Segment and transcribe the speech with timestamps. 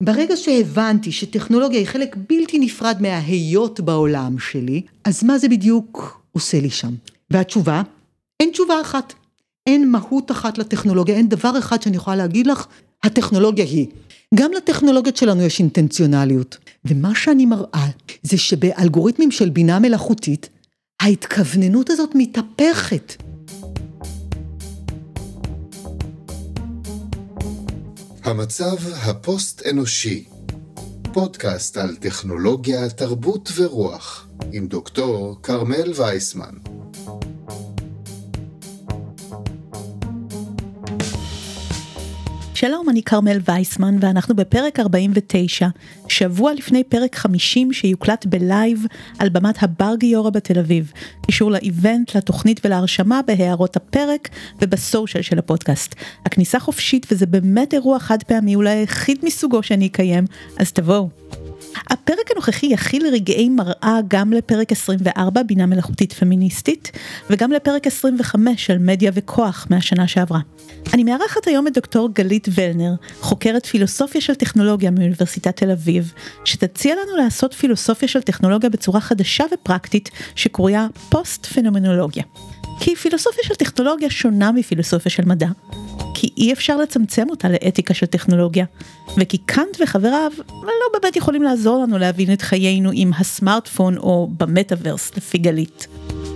[0.00, 6.60] ברגע שהבנתי שטכנולוגיה היא חלק בלתי נפרד מההיות בעולם שלי, אז מה זה בדיוק עושה
[6.60, 6.94] לי שם?
[7.30, 7.82] והתשובה,
[8.40, 9.14] אין תשובה אחת.
[9.66, 12.66] אין מהות אחת לטכנולוגיה, אין דבר אחד שאני יכולה להגיד לך,
[13.02, 13.86] הטכנולוגיה היא.
[14.34, 16.58] גם לטכנולוגיות שלנו יש אינטנציונליות.
[16.84, 17.86] ומה שאני מראה
[18.22, 20.48] זה שבאלגוריתמים של בינה מלאכותית,
[21.02, 23.22] ההתכווננות הזאת מתהפכת.
[28.30, 30.24] המצב הפוסט-אנושי,
[31.12, 36.54] פודקאסט על טכנולוגיה, תרבות ורוח, עם דוקטור כרמל וייסמן.
[42.60, 45.68] שלום, אני כרמל וייסמן ואנחנו בפרק 49,
[46.08, 48.84] שבוע לפני פרק 50 שיוקלט בלייב
[49.18, 50.92] על במת הבר גיורא בתל אביב.
[51.26, 54.28] קישור ל event, לתוכנית ולהרשמה בהערות הפרק
[54.62, 55.94] ובסושיאל של הפודקאסט.
[56.26, 60.24] הכניסה חופשית וזה באמת אירוע חד פעמי, אולי היחיד מסוגו שאני אקיים,
[60.58, 61.08] אז תבואו.
[61.76, 66.90] הפרק הנוכחי יכיל רגעי מראה גם לפרק 24 בינה מלאכותית פמיניסטית
[67.30, 70.40] וגם לפרק 25 של מדיה וכוח מהשנה שעברה.
[70.94, 76.12] אני מארחת היום את דוקטור גלית ולנר, חוקרת פילוסופיה של טכנולוגיה מאוניברסיטת תל אביב,
[76.44, 82.24] שתציע לנו לעשות פילוסופיה של טכנולוגיה בצורה חדשה ופרקטית שקרויה פוסט פנומנולוגיה.
[82.80, 85.48] כי פילוסופיה של טכנולוגיה שונה מפילוסופיה של מדע,
[86.14, 88.64] כי אי אפשר לצמצם אותה לאתיקה של טכנולוגיה,
[89.16, 95.16] וכי קאנט וחבריו לא באמת יכולים לעזור לנו להבין את חיינו עם הסמארטפון או במטאוורס
[95.16, 95.86] לפי גלית.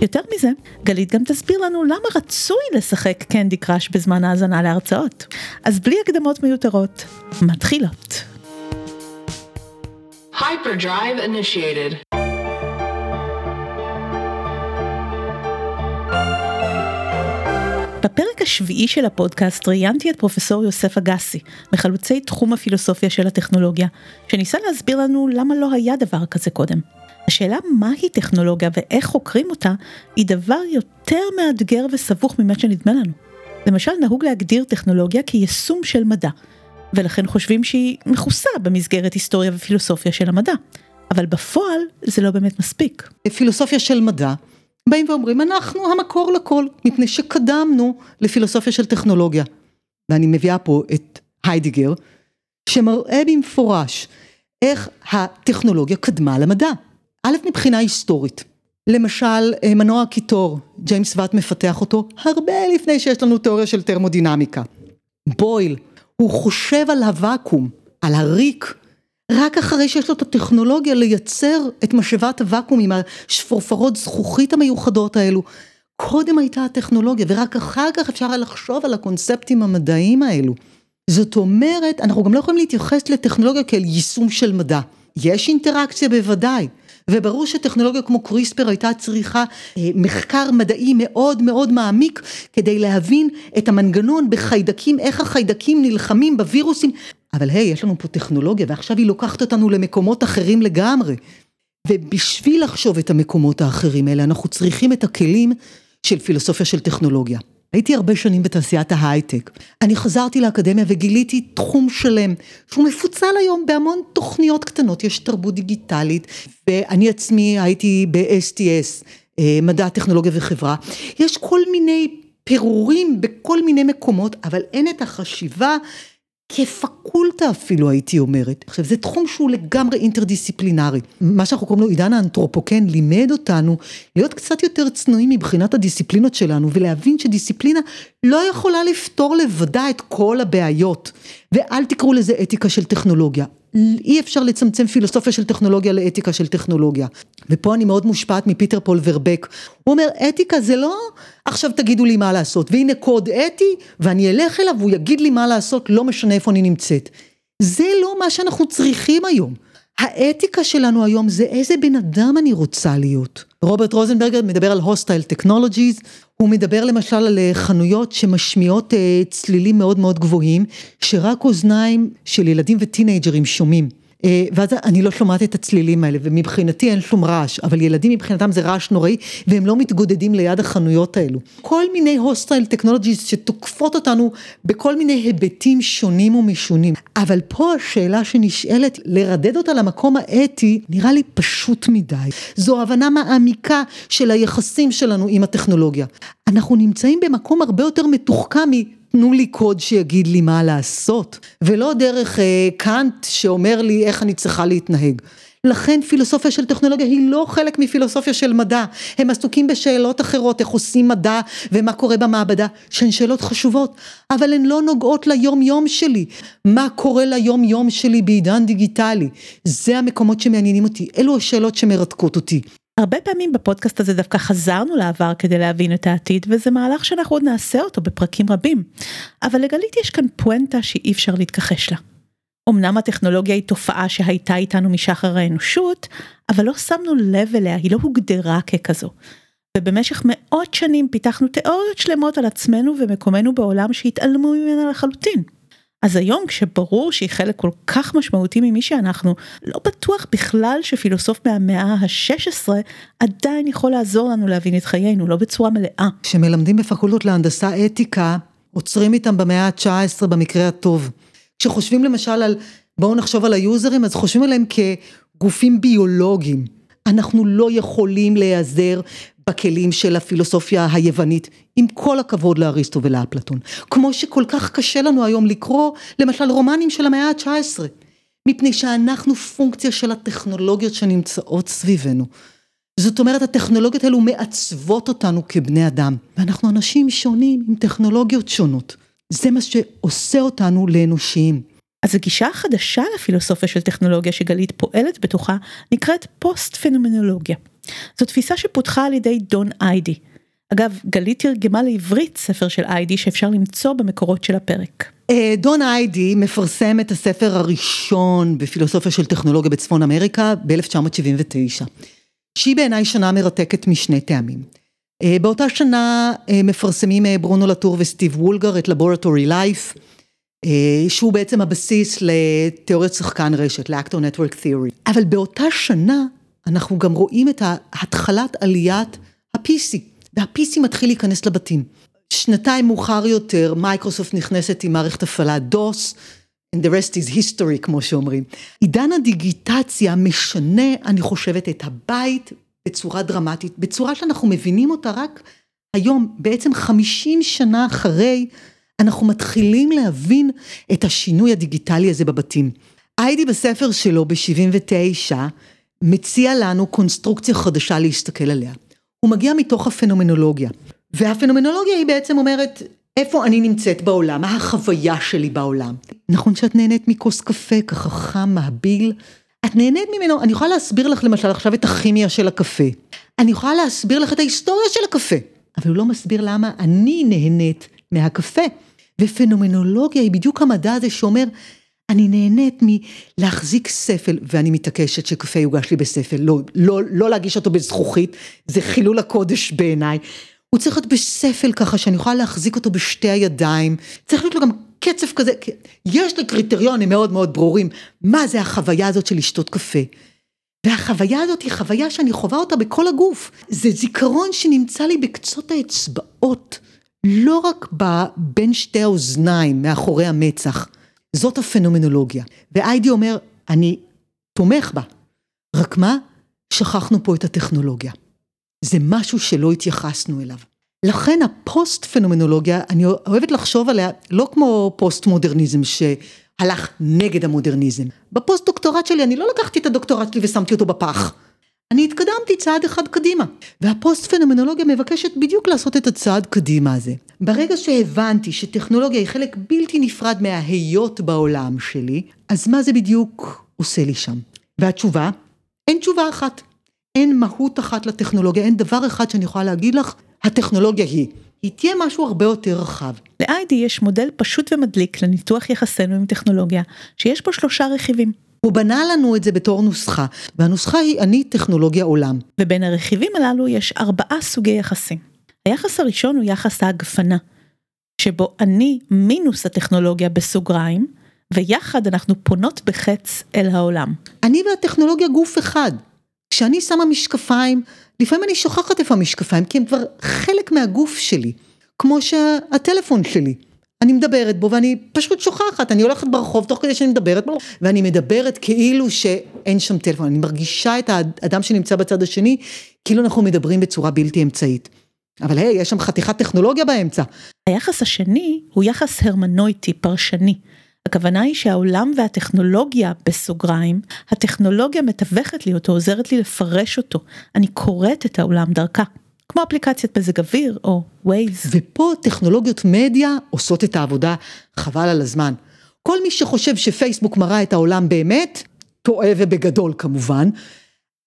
[0.01, 0.49] יותר מזה,
[0.83, 5.27] גלית גם תסביר לנו למה רצוי לשחק קנדי קראש בזמן האזנה להרצאות.
[5.63, 7.05] אז בלי הקדמות מיותרות,
[7.41, 8.23] מתחילות.
[10.33, 12.14] Hyperdrive initiated.
[18.05, 21.39] בפרק השביעי של הפודקאסט ראיינתי את פרופסור יוסף אגסי,
[21.73, 23.87] מחלוצי תחום הפילוסופיה של הטכנולוגיה,
[24.27, 26.79] שניסה להסביר לנו למה לא היה דבר כזה קודם.
[27.27, 29.73] השאלה מהי טכנולוגיה ואיך חוקרים אותה,
[30.15, 33.11] היא דבר יותר מאתגר וסבוך ממה שנדמה לנו.
[33.67, 36.29] למשל נהוג להגדיר טכנולוגיה כיישום של מדע,
[36.93, 40.53] ולכן חושבים שהיא מכוסה במסגרת היסטוריה ופילוסופיה של המדע.
[41.11, 43.09] אבל בפועל זה לא באמת מספיק.
[43.35, 44.33] פילוסופיה של מדע
[44.89, 49.43] באים ואומרים אנחנו המקור לכל, מפני שקדמנו לפילוסופיה של טכנולוגיה.
[50.09, 51.93] ואני מביאה פה את היידיגר,
[52.69, 54.07] שמראה במפורש
[54.61, 56.69] איך הטכנולוגיה קדמה למדע.
[57.23, 58.43] א', מבחינה היסטורית.
[58.87, 64.61] למשל, מנוע הקיטור, ג'יימס ואט מפתח אותו הרבה לפני שיש לנו תיאוריה של תרמודינמיקה.
[65.37, 65.75] בויל,
[66.15, 67.69] הוא חושב על הוואקום,
[68.01, 68.73] על הריק,
[69.31, 72.91] רק אחרי שיש לו את הטכנולוגיה לייצר את משאבת הוואקום עם
[73.27, 75.43] השפורפרות זכוכית המיוחדות האלו.
[75.95, 80.55] קודם הייתה הטכנולוגיה ורק אחר כך אפשר היה לחשוב על הקונספטים המדעיים האלו.
[81.09, 84.79] זאת אומרת, אנחנו גם לא יכולים להתייחס לטכנולוגיה כאל יישום של מדע.
[85.17, 86.67] יש אינטראקציה בוודאי,
[87.09, 89.43] וברור שטכנולוגיה כמו קריספר הייתה צריכה
[89.77, 92.21] אה, מחקר מדעי מאוד מאוד מעמיק
[92.53, 96.91] כדי להבין את המנגנון בחיידקים, איך החיידקים נלחמים בווירוסים,
[97.35, 101.15] אבל היי, יש לנו פה טכנולוגיה ועכשיו היא לוקחת אותנו למקומות אחרים לגמרי.
[101.87, 105.53] ובשביל לחשוב את המקומות האחרים האלה, אנחנו צריכים את הכלים
[106.05, 107.39] של פילוסופיה של טכנולוגיה.
[107.73, 109.51] הייתי הרבה שנים בתעשיית ההייטק.
[109.81, 112.33] אני חזרתי לאקדמיה וגיליתי תחום שלם,
[112.71, 116.27] שהוא מפוצל היום בהמון תוכניות קטנות, יש תרבות דיגיטלית,
[116.67, 119.05] ואני עצמי הייתי ב-STS,
[119.39, 120.75] אה, מדע, טכנולוגיה וחברה.
[121.19, 122.07] יש כל מיני
[122.43, 125.77] פירורים בכל מיני מקומות, אבל אין את החשיבה
[126.49, 128.65] כפקולטה אפילו הייתי אומרת.
[128.67, 130.99] עכשיו זה תחום שהוא לגמרי אינטרדיסציפלינרי.
[131.21, 133.77] מה שאנחנו קוראים לו עידן האנתרופוקן לימד אותנו
[134.15, 137.79] להיות קצת יותר צנועים מבחינת הדיסציפלינות שלנו ולהבין שדיסציפלינה
[138.23, 141.11] לא יכולה לפתור לבדה את כל הבעיות.
[141.51, 143.45] ואל תקראו לזה אתיקה של טכנולוגיה.
[143.75, 147.07] אי אפשר לצמצם פילוסופיה של טכנולוגיה לאתיקה של טכנולוגיה.
[147.49, 149.47] ופה אני מאוד מושפעת מפיטר פול ורבק.
[149.83, 150.97] הוא אומר אתיקה זה לא
[151.45, 155.47] עכשיו תגידו לי מה לעשות והנה קוד אתי ואני אלך אליו והוא יגיד לי מה
[155.47, 157.09] לעשות לא משנה איפה אני נמצאת.
[157.61, 159.53] זה לא מה שאנחנו צריכים היום.
[159.99, 163.43] האתיקה שלנו היום זה איזה בן אדם אני רוצה להיות.
[163.61, 165.99] רוברט רוזנברגר מדבר על hostile technologies,
[166.37, 170.65] הוא מדבר למשל על אה, חנויות שמשמיעות אה, צלילים מאוד מאוד גבוהים,
[170.99, 174.04] שרק אוזניים של ילדים וטינג'רים שומעים.
[174.25, 178.51] אה, ואז אני לא שומעת את הצלילים האלה, ומבחינתי אין שום רעש, אבל ילדים מבחינתם
[178.51, 179.17] זה רעש נוראי,
[179.47, 181.39] והם לא מתגודדים ליד החנויות האלו.
[181.61, 184.31] כל מיני הוסטייל טכנולוגיז שתוקפות אותנו
[184.65, 186.93] בכל מיני היבטים שונים ומשונים.
[187.15, 192.15] אבל פה השאלה שנשאלת, לרדד אותה למקום האתי, נראה לי פשוט מדי.
[192.55, 196.05] זו הבנה מעמיקה של היחסים שלנו עם הטכנולוגיה.
[196.47, 198.69] אנחנו נמצאים במקום הרבה יותר מתוחכם
[199.17, 204.33] תנו לי קוד שיגיד לי מה לעשות, ולא דרך אה, קאנט שאומר לי איך אני
[204.33, 205.21] צריכה להתנהג.
[205.63, 208.85] לכן פילוסופיה של טכנולוגיה היא לא חלק מפילוסופיה של מדע,
[209.17, 211.41] הם עסוקים בשאלות אחרות, איך עושים מדע
[211.71, 213.95] ומה קורה במעבדה, שהן שאלות חשובות,
[214.31, 216.25] אבל הן לא נוגעות ליום יום שלי,
[216.65, 219.29] מה קורה ליום יום שלי בעידן דיגיטלי,
[219.63, 222.61] זה המקומות שמעניינים אותי, אלו השאלות שמרתקות אותי.
[222.99, 227.43] הרבה פעמים בפודקאסט הזה דווקא חזרנו לעבר כדי להבין את העתיד וזה מהלך שאנחנו עוד
[227.43, 228.83] נעשה אותו בפרקים רבים.
[229.43, 231.97] אבל לגלית יש כאן פואנטה שאי אפשר להתכחש לה.
[232.69, 236.07] אמנם הטכנולוגיה היא תופעה שהייתה איתנו משחר האנושות,
[236.49, 239.09] אבל לא שמנו לב אליה, היא לא הוגדרה ככזו.
[239.77, 245.43] ובמשך מאות שנים פיתחנו תיאוריות שלמות על עצמנו ומקומנו בעולם שהתעלמו ממנה לחלוטין.
[246.05, 251.93] אז היום כשברור שהיא חלק כל כך משמעותי ממי שאנחנו, לא בטוח בכלל שפילוסוף מהמאה
[251.93, 252.69] ה-16
[253.19, 256.07] עדיין יכול לעזור לנו להבין את חיינו, לא בצורה מלאה.
[256.23, 258.37] כשמלמדים בפקולטות להנדסה אתיקה,
[258.71, 261.11] עוצרים איתם במאה ה-19 במקרה הטוב.
[261.59, 262.55] כשחושבים למשל על,
[262.97, 266.65] בואו נחשוב על היוזרים, אז חושבים עליהם כגופים ביולוגיים.
[267.07, 269.01] אנחנו לא יכולים להיעזר
[269.49, 273.59] בכלים של הפילוסופיה היוונית, עם כל הכבוד לאריסטו ולאפלטון.
[273.91, 277.79] כמו שכל כך קשה לנו היום לקרוא, למשל רומנים של המאה ה-19.
[278.47, 282.25] מפני שאנחנו פונקציה של הטכנולוגיות שנמצאות סביבנו.
[282.99, 288.95] זאת אומרת, הטכנולוגיות האלו מעצבות אותנו כבני אדם, ואנחנו אנשים שונים עם טכנולוגיות שונות.
[289.29, 291.74] זה מה שעושה אותנו לאנושיים.
[292.03, 295.57] אז הגישה החדשה לפילוסופיה של טכנולוגיה שגלית פועלת בתוכה
[295.91, 297.55] נקראת פוסט פנומנולוגיה.
[298.19, 300.15] זו תפיסה שפותחה על ידי דון איידי.
[300.73, 305.11] אגב, גלית תרגמה לעברית ספר של איידי שאפשר למצוא במקורות של הפרק.
[305.29, 311.85] אה, דון איידי מפרסם את הספר הראשון בפילוסופיה של טכנולוגיה בצפון אמריקה ב-1979,
[312.57, 314.63] שהיא בעיניי שנה מרתקת משני טעמים.
[315.23, 319.99] אה, באותה שנה אה, מפרסמים ברונו לטור וסטיב וולגר את Laboratory Life,
[321.09, 324.93] שהוא בעצם הבסיס לתיאוריית שחקן רשת, ל-Actor Network Theory.
[325.07, 326.25] אבל באותה שנה
[326.67, 327.61] אנחנו גם רואים את
[327.93, 329.17] התחלת עליית
[329.53, 329.97] ה-PC,
[330.33, 331.83] וה-PC מתחיל להיכנס לבתים.
[332.33, 336.15] שנתיים מאוחר יותר מייקרוסופט נכנסת עם מערכת הפעלה DOS,
[336.75, 338.43] and the rest is history כמו שאומרים.
[338.81, 342.51] עידן הדיגיטציה משנה, אני חושבת, את הבית
[342.87, 345.43] בצורה דרמטית, בצורה שאנחנו מבינים אותה רק
[345.95, 348.47] היום, בעצם 50 שנה אחרי,
[348.99, 350.51] אנחנו מתחילים להבין
[350.91, 352.71] את השינוי הדיגיטלי הזה בבתים.
[353.19, 355.35] איידי בספר שלו ב-79
[356.01, 358.71] מציע לנו קונסטרוקציה חדשה להסתכל עליה.
[359.19, 360.69] הוא מגיע מתוך הפנומנולוגיה,
[361.13, 362.83] והפנומנולוגיה היא בעצם אומרת,
[363.17, 365.95] איפה אני נמצאת בעולם, מה החוויה שלי בעולם.
[366.29, 369.13] נכון שאת נהנית מכוס קפה ככה חם, מהביל?
[369.65, 372.83] את נהנית ממנו, אני יכולה להסביר לך למשל עכשיו את הכימיה של הקפה.
[373.39, 375.35] אני יכולה להסביר לך את ההיסטוריה של הקפה,
[375.77, 378.61] אבל הוא לא מסביר למה אני נהנית מהקפה.
[379.21, 381.43] ופנומנולוגיה היא בדיוק המדע הזה שאומר,
[382.09, 387.69] אני נהנית מלהחזיק ספל, ואני מתעקשת שקפה יוגש לי בספל, לא, לא, לא להגיש אותו
[387.69, 388.35] בזכוכית,
[388.67, 390.17] זה חילול הקודש בעיניי.
[390.69, 393.95] הוא צריך להיות בספל ככה שאני יכולה להחזיק אותו בשתי הידיים,
[394.25, 394.69] צריך להיות לו גם
[394.99, 395.51] קצב כזה,
[396.05, 397.89] יש לי קריטריונים מאוד מאוד ברורים,
[398.21, 399.99] מה זה החוויה הזאת של לשתות קפה.
[400.85, 403.51] והחוויה הזאת היא חוויה שאני חווה אותה בכל הגוף.
[403.69, 406.79] זה זיכרון שנמצא לי בקצות האצבעות,
[407.25, 407.87] לא רק
[408.37, 410.87] בין שתי האוזניים, מאחורי המצח.
[411.35, 412.43] זאת הפנומנולוגיה.
[412.71, 413.37] ואיידי אומר,
[413.69, 413.99] אני
[414.53, 415.01] תומך בה.
[415.75, 416.17] רק מה?
[416.73, 418.11] שכחנו פה את הטכנולוגיה.
[418.81, 420.57] זה משהו שלא התייחסנו אליו.
[421.05, 428.03] לכן הפוסט פנומנולוגיה, אני אוהבת לחשוב עליה לא כמו פוסט מודרניזם שהלך נגד המודרניזם.
[428.31, 431.33] בפוסט דוקטורט שלי אני לא לקחתי את הדוקטורט שלי ושמתי אותו בפח.
[431.91, 433.45] אני התקדמתי צעד אחד קדימה.
[433.81, 437.13] והפוסט פנומנולוגיה מבקשת בדיוק לעשות את הצעד קדימה הזה.
[437.41, 444.05] ברגע שהבנתי שטכנולוגיה היא חלק בלתי נפרד מההיות בעולם שלי, אז מה זה בדיוק עושה
[444.05, 444.37] לי שם?
[444.79, 445.29] והתשובה?
[445.87, 446.61] אין תשובה אחת.
[447.15, 451.27] אין מהות אחת לטכנולוגיה, אין דבר אחד שאני יכולה להגיד לך, הטכנולוגיה היא.
[451.61, 453.13] היא תהיה משהו הרבה יותר רחב.
[453.39, 456.81] ל-ID יש מודל פשוט ומדליק לניתוח יחסינו עם טכנולוגיה,
[457.17, 458.44] שיש בו שלושה רכיבים.
[458.65, 460.25] הוא בנה לנו את זה בתור נוסחה,
[460.59, 462.39] והנוסחה היא אני טכנולוגיה עולם.
[462.61, 465.17] ובין הרכיבים הללו יש ארבעה סוגי יחסים.
[465.65, 467.37] היחס הראשון הוא יחס ההגפנה,
[468.21, 471.07] שבו אני מינוס הטכנולוגיה בסוגריים,
[471.53, 474.13] ויחד אנחנו פונות בחץ אל העולם.
[474.43, 475.91] אני והטכנולוגיה גוף אחד.
[476.49, 477.81] כשאני שמה משקפיים,
[478.19, 481.53] לפעמים אני שוכחת איפה המשקפיים, כי הם כבר חלק מהגוף שלי,
[481.99, 483.55] כמו שהטלפון שלי.
[484.05, 488.01] אני מדברת בו ואני פשוט שוכחת, אני הולכת ברחוב תוך כדי שאני מדברת בו, ואני
[488.01, 492.57] מדברת כאילו שאין שם טלפון, אני מרגישה את האדם שנמצא בצד השני,
[493.05, 494.89] כאילו אנחנו מדברים בצורה בלתי אמצעית.
[495.41, 497.23] אבל היי, יש שם חתיכת טכנולוגיה באמצע.
[497.69, 500.55] היחס השני הוא יחס הרמנויטי, פרשני.
[501.05, 507.19] הכוונה היא שהעולם והטכנולוגיה, בסוגריים, הטכנולוגיה מתווכת לי אותו, עוזרת לי לפרש אותו.
[507.55, 509.03] אני קוראת את העולם דרכה.
[509.51, 511.61] כמו אפליקציית מזג אוויר או ווייז.
[511.71, 514.35] ופה טכנולוגיות מדיה עושות את העבודה
[514.77, 515.53] חבל על הזמן.
[516.03, 518.63] כל מי שחושב שפייסבוק מראה את העולם באמת,
[519.01, 520.49] טועה ובגדול כמובן,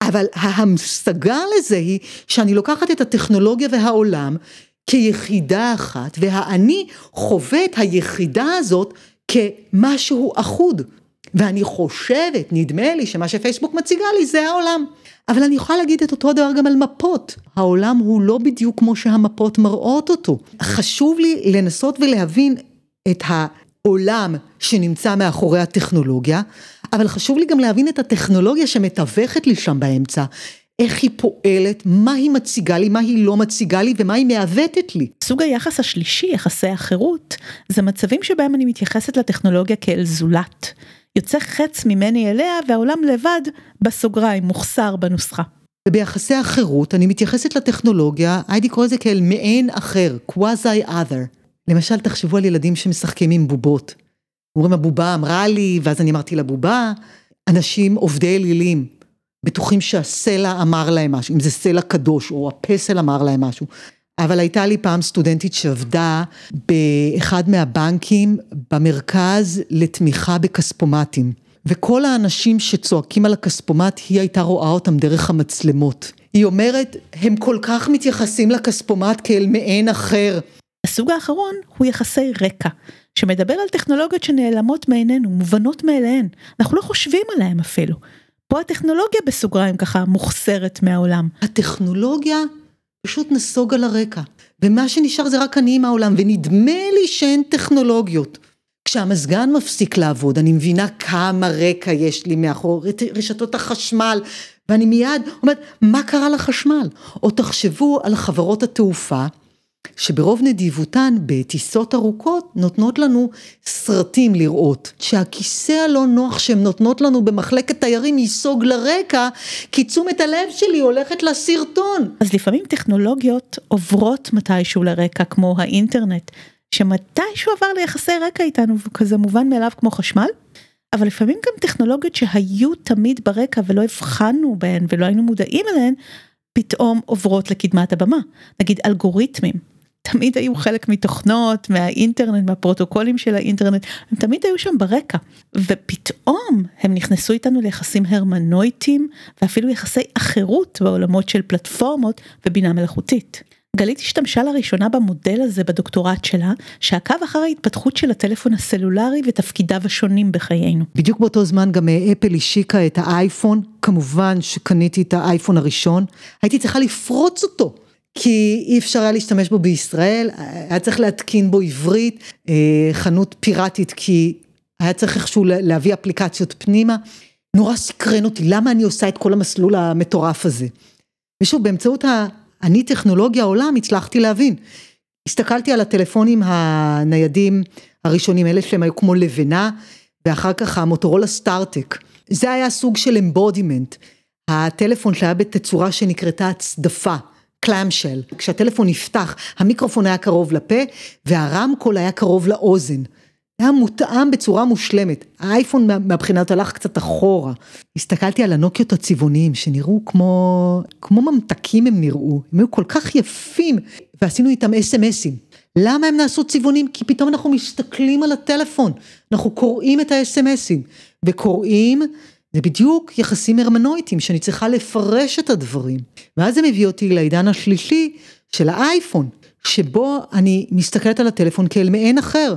[0.03, 4.37] אבל ההמשגה לזה היא שאני לוקחת את הטכנולוגיה והעולם
[4.87, 8.95] כיחידה אחת, והאני חווה את היחידה הזאת
[9.29, 10.83] כמשהו אחוד.
[11.35, 14.85] ואני חושבת, נדמה לי שמה שפייסבוק מציגה לי זה העולם.
[15.29, 17.37] אבל אני יכולה להגיד את אותו דבר גם על מפות.
[17.57, 20.39] העולם הוא לא בדיוק כמו שהמפות מראות אותו.
[20.63, 22.55] חשוב לי לנסות ולהבין
[23.11, 26.43] את העולם שנמצא מאחורי הטכנולוגיה,
[26.93, 30.25] אבל חשוב לי גם להבין את הטכנולוגיה שמתווכת לי שם באמצע.
[30.79, 34.95] איך היא פועלת, מה היא מציגה לי, מה היא לא מציגה לי ומה היא מעוותת
[34.95, 35.09] לי.
[35.25, 37.37] סוג היחס השלישי, יחסי החירות,
[37.69, 40.73] זה מצבים שבהם אני מתייחסת לטכנולוגיה כאל זולת.
[41.19, 43.41] יוצא חץ ממני אליה והעולם לבד,
[43.83, 45.43] בסוגריים, מוחסר בנוסחה.
[45.89, 51.27] וביחסי החירות אני מתייחסת לטכנולוגיה, הייתי קורא לזה כאל מעין אחר, quasi other.
[51.69, 53.95] למשל, תחשבו על ילדים שמשחקים עם בובות.
[54.57, 56.93] אומרים הבובה אמרה לי, ואז אני אמרתי לבובה,
[57.49, 58.87] אנשים עובדי אלילים,
[59.47, 63.67] בטוחים שהסלע אמר להם משהו, אם זה סלע קדוש או הפסל אמר להם משהו.
[64.19, 66.23] אבל הייתה לי פעם סטודנטית שעבדה
[66.69, 68.39] באחד מהבנקים
[68.71, 71.33] במרכז לתמיכה בכספומטים.
[71.67, 76.13] וכל האנשים שצועקים על הכספומט, היא הייתה רואה אותם דרך המצלמות.
[76.33, 80.39] היא אומרת, הם כל כך מתייחסים לכספומט כאל מעין אחר.
[80.87, 82.69] הסוג האחרון הוא יחסי רקע,
[83.19, 86.29] שמדבר על טכנולוגיות שנעלמות מעינינו, מובנות מאליהן.
[86.61, 87.97] אנחנו לא חושבים עליהן אפילו.
[88.49, 91.29] פה הטכנולוגיה בסוגריים ככה מוחסרת מהעולם.
[91.43, 92.39] הטכנולוגיה
[93.09, 94.21] פשוט נסוגה לרקע,
[94.65, 98.39] ומה שנשאר זה רק אני עם העולם, ונדמה לי שאין טכנולוגיות.
[98.85, 102.85] כשהמזגן מפסיק לעבוד, אני מבינה כמה רקע יש לי מאחור,
[103.15, 104.21] רשתות החשמל,
[104.69, 106.89] ואני מיד אומרת, מה קרה לחשמל?
[107.23, 109.27] או תחשבו על חברות התעופה,
[109.97, 113.31] שברוב נדיבותן בטיסות ארוכות נותנות לנו
[113.67, 114.93] סרטים לראות.
[114.99, 119.29] שהכיסא הלא נוח שהן נותנות לנו במחלקת תיירים ייסוג לרקע,
[119.73, 122.15] כי תשומת הלב שלי הולכת לסרטון.
[122.21, 126.31] אז לפעמים טכנולוגיות עוברות מתישהו לרקע כמו האינטרנט,
[126.71, 130.29] שמתישהו עבר ליחסי רקע איתנו וכזה מובן מאליו כמו חשמל.
[130.93, 135.95] אבל לפעמים גם טכנולוגיות שהיו תמיד ברקע ולא הבחנו בהן ולא היינו מודעים אליהן,
[136.53, 138.19] פתאום עוברות לקדמת הבמה.
[138.61, 139.78] נגיד אלגוריתמים.
[140.13, 145.19] תמיד היו חלק מתוכנות, מהאינטרנט, מהפרוטוקולים של האינטרנט, הם תמיד היו שם ברקע.
[145.55, 149.09] ופתאום הם נכנסו איתנו ליחסים הרמנויטיים
[149.43, 153.43] ואפילו יחסי אחרות בעולמות של פלטפורמות ובינה מלאכותית.
[153.77, 160.33] גלית השתמשה לראשונה במודל הזה בדוקטורט שלה, שעקב אחר ההתפתחות של הטלפון הסלולרי ותפקידיו השונים
[160.33, 160.85] בחיינו.
[160.95, 166.05] בדיוק באותו זמן גם אפל השיקה את האייפון, כמובן שקניתי את האייפון הראשון,
[166.43, 167.75] הייתי צריכה לפרוץ אותו.
[168.21, 170.31] כי אי אפשר היה להשתמש בו בישראל,
[170.71, 174.39] היה צריך להתקין בו עברית, אה, חנות פיראטית, כי
[174.81, 176.97] היה צריך איכשהו להביא אפליקציות פנימה.
[177.57, 180.67] נורא סקרן אותי, למה אני עושה את כל המסלול המטורף הזה?
[181.43, 182.05] ושוב, באמצעות
[182.63, 184.55] אני טכנולוגיה עולם הצלחתי להבין.
[185.29, 187.63] הסתכלתי על הטלפונים הניידים
[188.05, 189.71] הראשונים, אלה שהם היו כמו לבנה,
[190.27, 191.99] ואחר כך המוטורולה סטארטק.
[192.31, 193.95] זה היה סוג של אמבודימנט.
[194.51, 197.17] הטלפון שהיה בתצורה שנקראתה הצדפה,
[197.61, 198.23] קלאמשל.
[198.39, 200.83] כשהטלפון נפתח, המיקרופון היה קרוב לפה,
[201.27, 203.03] והרמקול היה קרוב לאוזן.
[203.59, 205.25] היה מותאם בצורה מושלמת.
[205.41, 207.53] האייפון מהבחינת הלך קצת אחורה.
[207.97, 213.79] הסתכלתי על הנוקיות הצבעוניים שנראו כמו, כמו ממתקים הם נראו, הם היו כל כך יפים,
[214.23, 215.37] ועשינו איתם אס.אם.אסים.
[215.77, 216.89] למה הם נעשו צבעונים?
[216.89, 218.93] כי פתאום אנחנו מסתכלים על הטלפון,
[219.33, 220.83] אנחנו קוראים את האס.אם.אסים,
[221.25, 222.03] וקוראים,
[222.53, 226.01] זה בדיוק יחסים הרמנויטיים שאני צריכה לפרש את הדברים.
[226.37, 228.17] ואז זה מביא אותי לעידן השלישי
[228.53, 229.29] של האייפון,
[229.65, 232.55] שבו אני מסתכלת על הטלפון כאל מעין אחר.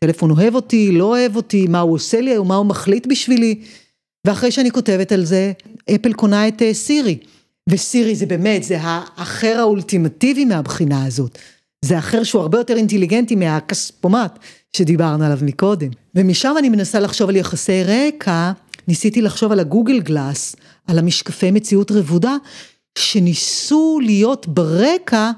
[0.00, 3.60] טלפון אוהב אותי, לא אוהב אותי, מה הוא עושה לי, מה הוא מחליט בשבילי.
[4.26, 5.52] ואחרי שאני כותבת על זה,
[5.94, 7.18] אפל קונה את אה, סירי.
[7.70, 11.38] וסירי זה באמת, זה האחר האולטימטיבי מהבחינה הזאת.
[11.84, 14.38] זה אחר שהוא הרבה יותר אינטליגנטי מהכספומט
[14.76, 15.88] שדיברנו עליו מקודם.
[16.14, 18.52] ומשם אני מנסה לחשוב על יחסי רקע,
[18.88, 22.36] ניסיתי לחשוב על הגוגל גלאס, על המשקפי מציאות רבודה,
[22.98, 25.30] שניסו להיות ברקע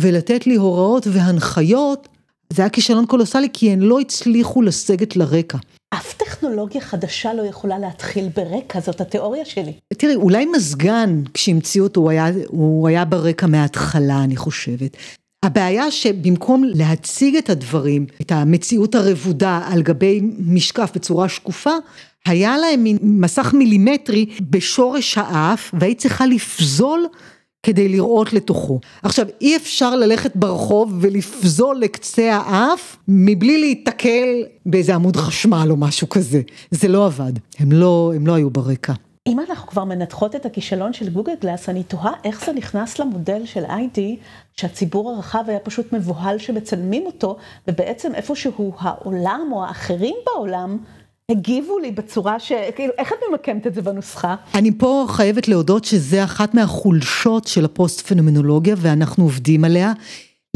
[0.00, 2.08] ולתת לי הוראות והנחיות
[2.52, 5.58] זה היה כישלון קולוסלי כי הן לא הצליחו לסגת לרקע.
[5.94, 9.72] אף טכנולוגיה חדשה לא יכולה להתחיל ברקע, זאת התיאוריה שלי.
[9.92, 14.96] תראי, אולי מזגן, כשהמציאו אותו, הוא היה, הוא היה ברקע מההתחלה, אני חושבת.
[15.44, 21.74] הבעיה שבמקום להציג את הדברים, את המציאות הרבודה על גבי משקף בצורה שקופה,
[22.26, 27.06] היה להם מסך מילימטרי בשורש האף, והיית צריכה לפזול
[27.62, 28.80] כדי לראות לתוכו.
[29.02, 36.08] עכשיו, אי אפשר ללכת ברחוב ולפזול לקצה האף מבלי להיתקל באיזה עמוד חשמל או משהו
[36.08, 36.40] כזה.
[36.70, 38.92] זה לא עבד, הם לא, הם לא היו ברקע.
[39.26, 43.46] אם אנחנו כבר מנתחות את הכישלון של גוגל גלאס, אני תוהה איך זה נכנס למודל
[43.46, 44.00] של ID,
[44.56, 47.36] שהציבור הרחב היה פשוט מבוהל שמצלמים אותו,
[47.68, 50.78] ובעצם איפשהו העולם או האחרים בעולם
[51.30, 52.52] הגיבו לי בצורה ש...
[52.76, 54.34] כאילו, איך את ממקמת את זה בנוסחה?
[54.54, 59.92] אני פה חייבת להודות שזה אחת מהחולשות של הפוסט פנומנולוגיה ואנחנו עובדים עליה.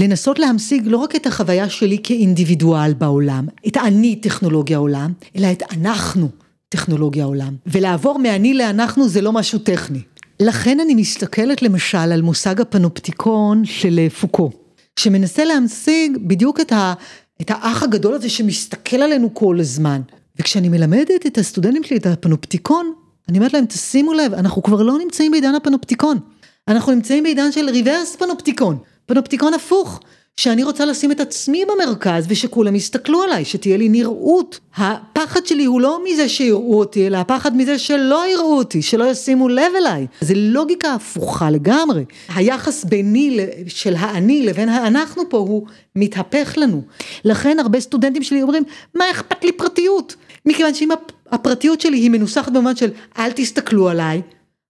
[0.00, 5.62] לנסות להמשיג לא רק את החוויה שלי כאינדיבידואל בעולם, את האני טכנולוגיה עולם, אלא את
[5.72, 6.28] אנחנו
[6.68, 7.56] טכנולוגיה עולם.
[7.66, 10.00] ולעבור מאני לאנחנו זה לא משהו טכני.
[10.40, 14.50] לכן אני מסתכלת למשל על מושג הפנופטיקון של פוקו,
[14.98, 16.94] שמנסה להמשיג בדיוק את, ה,
[17.40, 20.00] את האח הגדול הזה שמסתכל עלינו כל הזמן.
[20.40, 22.92] וכשאני מלמדת את הסטודנטים שלי את הפנופטיקון,
[23.28, 26.18] אני אומרת להם, תשימו לב, אנחנו כבר לא נמצאים בעידן הפנופטיקון,
[26.68, 30.00] אנחנו נמצאים בעידן של ריברס פנופטיקון, פנופטיקון הפוך,
[30.36, 34.60] שאני רוצה לשים את עצמי במרכז ושכולם יסתכלו עליי, שתהיה לי נראות.
[34.76, 39.48] הפחד שלי הוא לא מזה שיראו אותי, אלא הפחד מזה שלא יראו אותי, שלא ישימו
[39.48, 40.06] לב אליי.
[40.20, 42.04] זה לוגיקה הפוכה לגמרי.
[42.34, 45.66] היחס ביני של האני לבין האנחנו פה הוא
[45.96, 46.82] מתהפך לנו.
[47.24, 48.62] לכן הרבה סטודנטים שלי אומרים,
[48.94, 50.16] מה אכפת לי פרטיות?
[50.46, 50.88] מכיוון שאם
[51.30, 54.22] הפרטיות שלי היא מנוסחת במובן של אל תסתכלו עליי,